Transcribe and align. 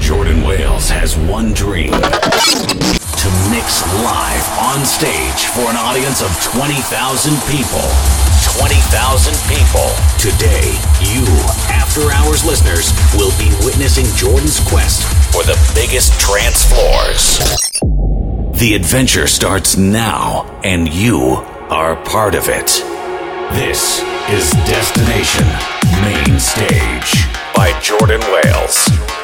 Jordan 0.00 0.44
Wales 0.44 0.90
has 0.90 1.16
one 1.16 1.54
dream 1.54 1.92
to 1.92 3.28
mix 3.48 3.80
live 4.04 4.44
on 4.60 4.84
stage 4.84 5.48
for 5.48 5.64
an 5.72 5.80
audience 5.80 6.20
of 6.20 6.28
20,000 6.44 7.32
people. 7.48 7.88
20,000 8.60 9.32
people. 9.48 9.88
Today, 10.20 10.76
you, 11.08 11.24
After 11.72 12.12
Hours 12.12 12.44
listeners, 12.44 12.92
will 13.16 13.32
be 13.40 13.48
witnessing 13.64 14.04
Jordan's 14.14 14.60
quest 14.68 15.08
for 15.32 15.42
the 15.44 15.56
biggest 15.74 16.12
trance 16.20 16.68
floors. 16.68 17.40
The 18.60 18.74
adventure 18.74 19.26
starts 19.26 19.78
now, 19.78 20.60
and 20.62 20.92
you 20.92 21.40
are 21.72 21.96
part 22.04 22.34
of 22.34 22.50
it. 22.50 22.66
This 23.56 24.02
is 24.28 24.50
Destination 24.68 25.48
Main 26.02 26.38
Stage 26.38 27.32
by 27.62 27.78
Jordan 27.78 28.20
Wales. 28.32 29.21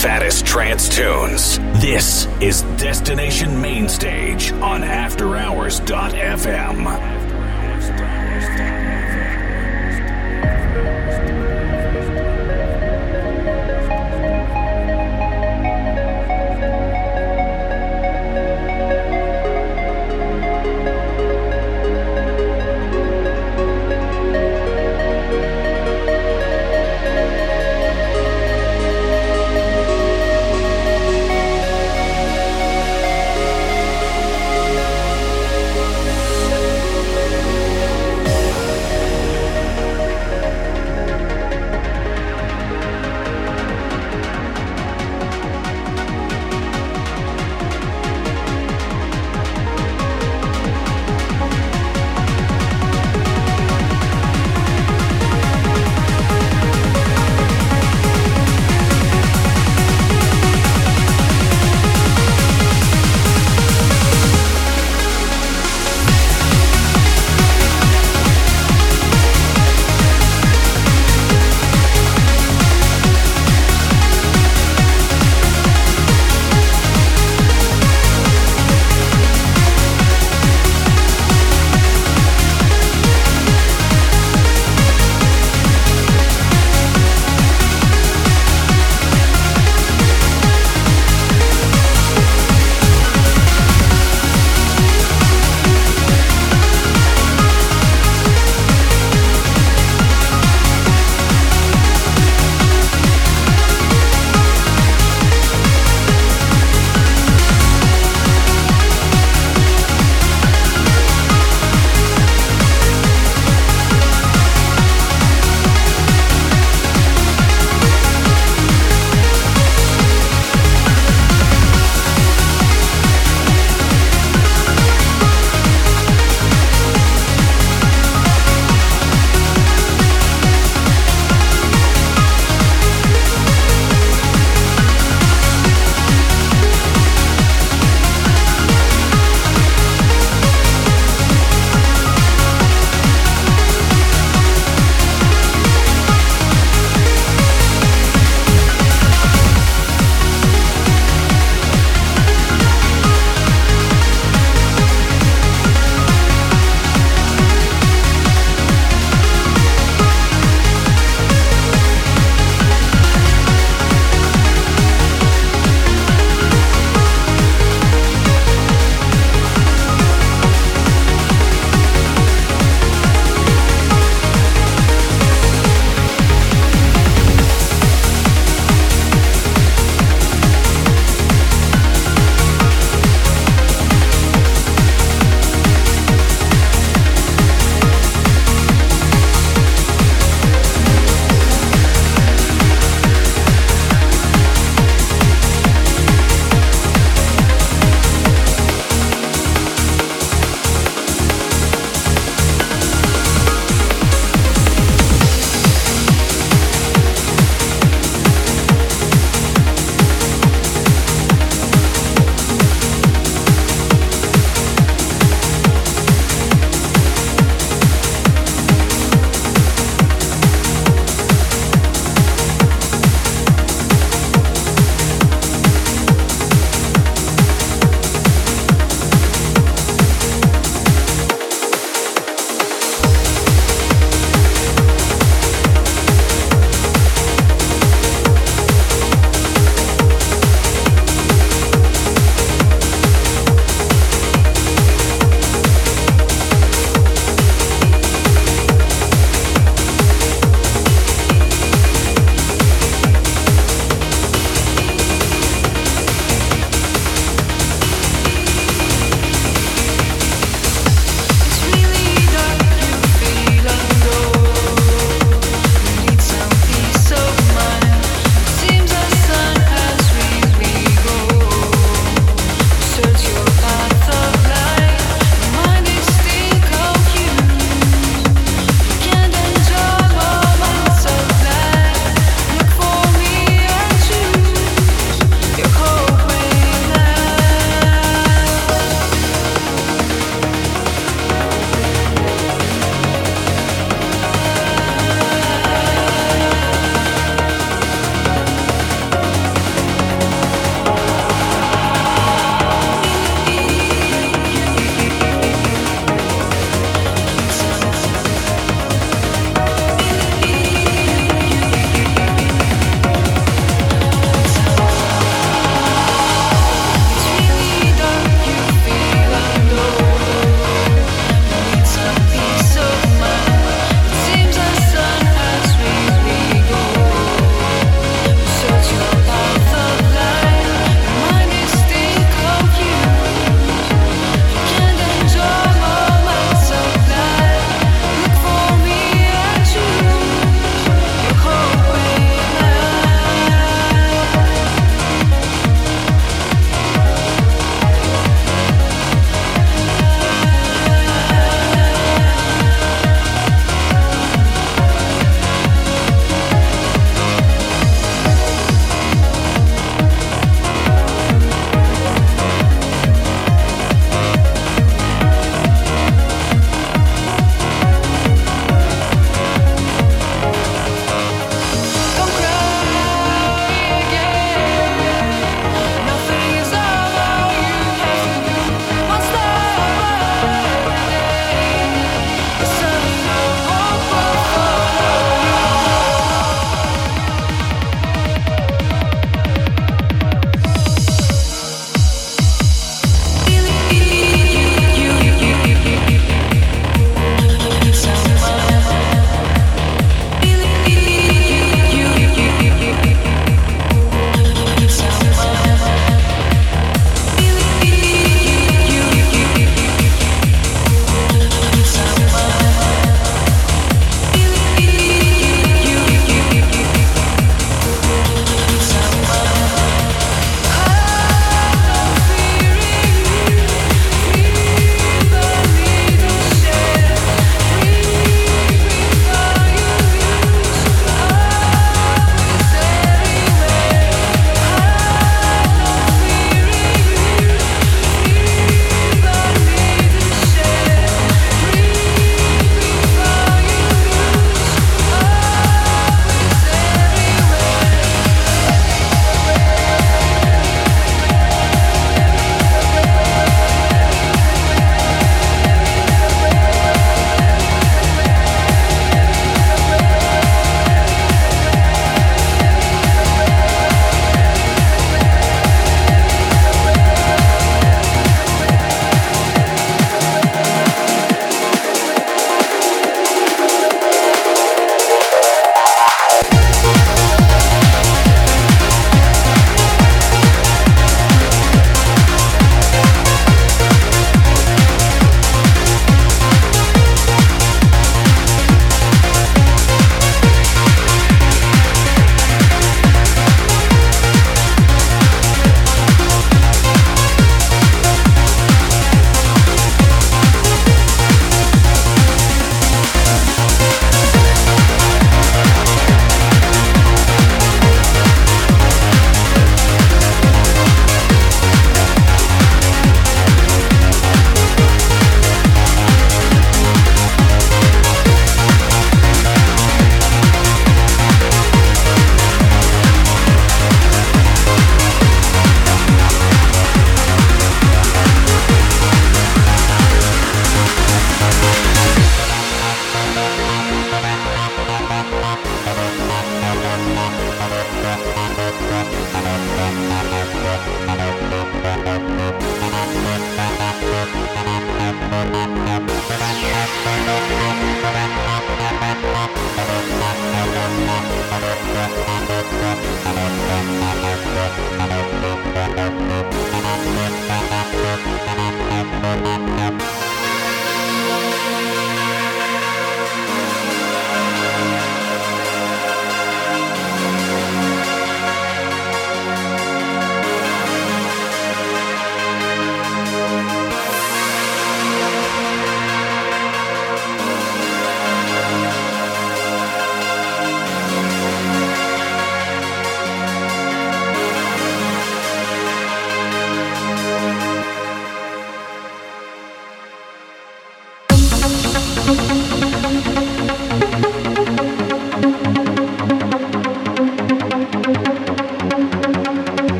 Fattest 0.00 0.46
trance 0.46 0.88
tunes. 0.88 1.58
This 1.82 2.24
is 2.40 2.62
Destination 2.78 3.60
Mainstage 3.60 4.50
on 4.52 4.80
AfterHours.fm. 4.80 7.19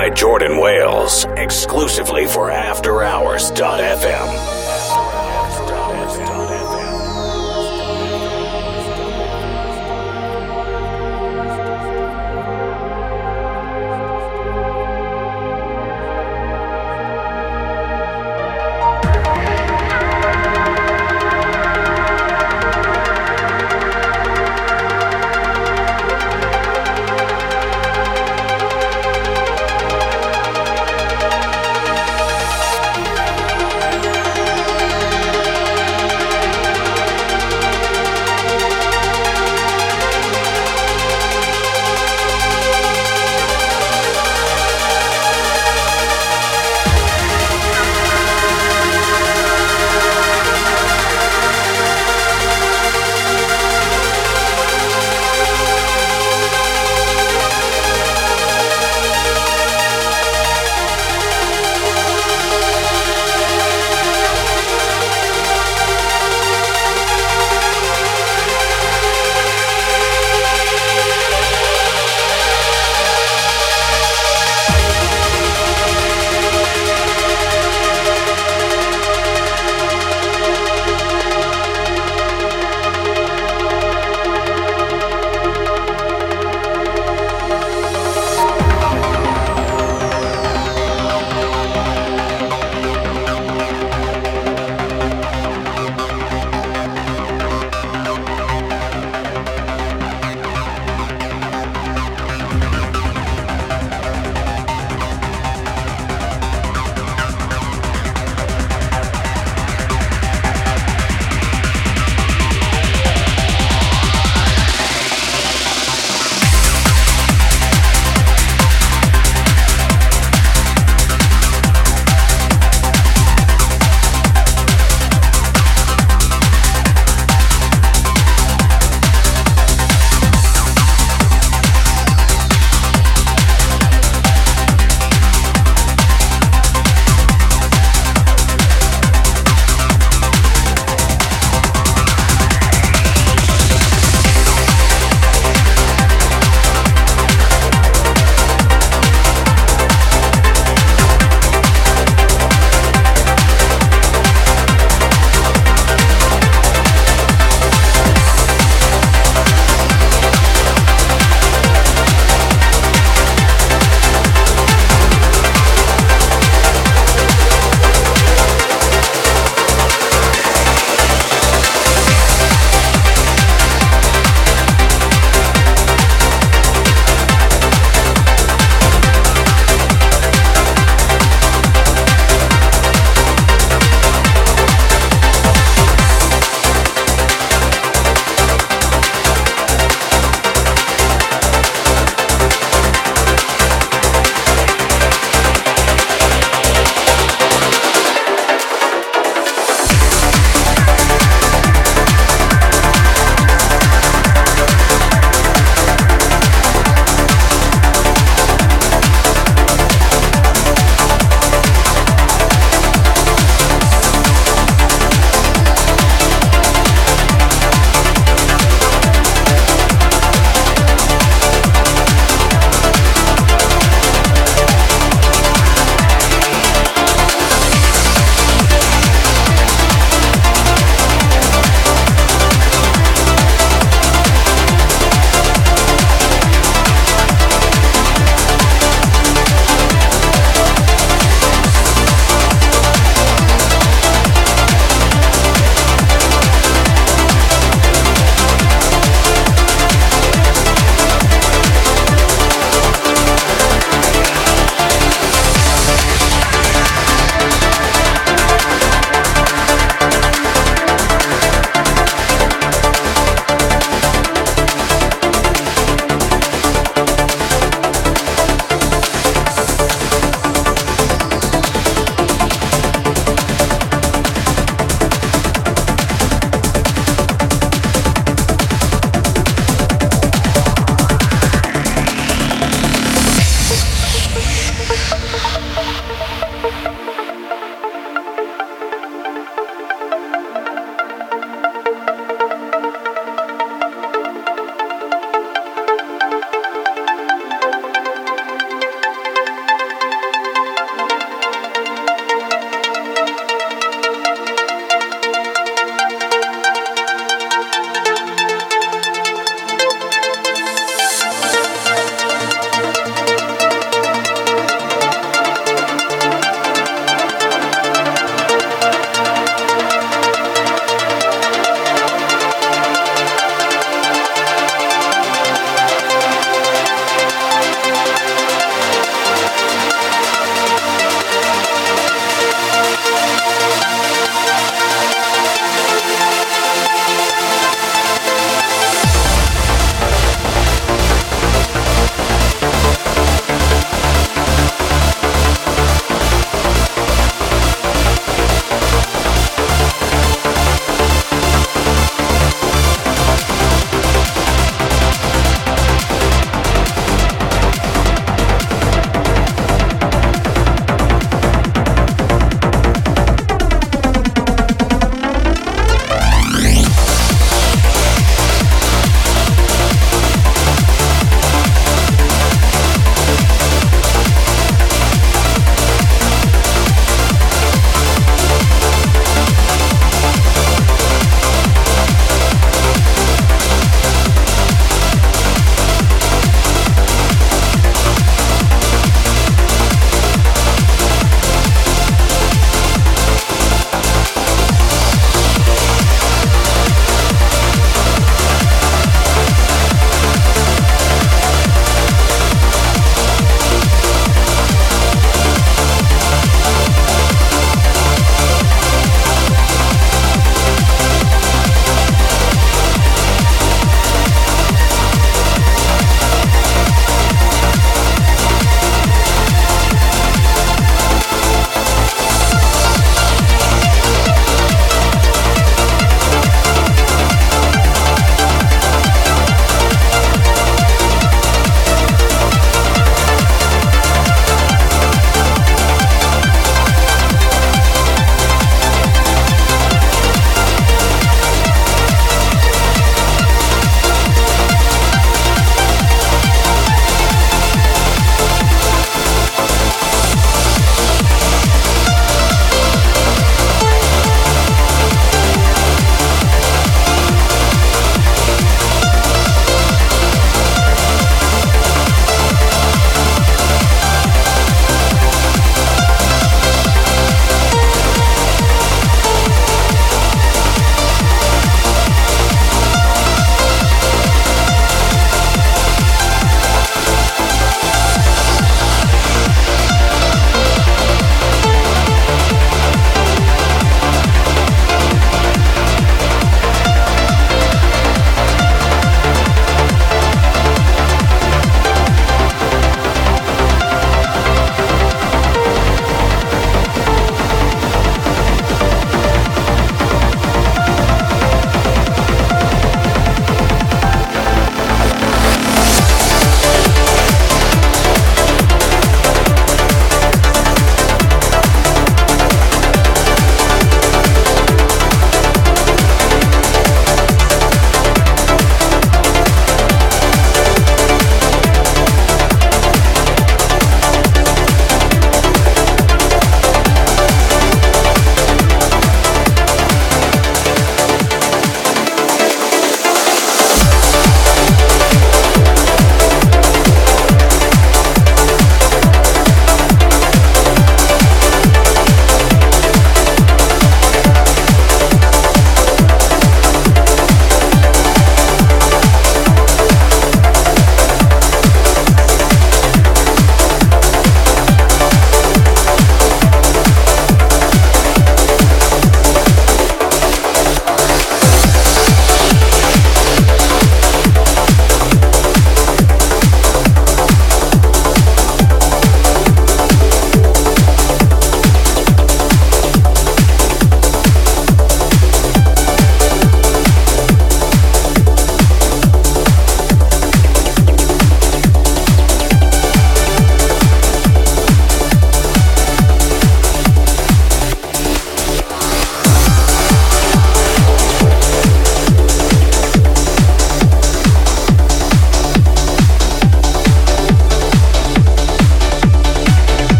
by 0.00 0.08
Jordan 0.08 0.56
Wales, 0.56 1.26
exclusively 1.36 2.19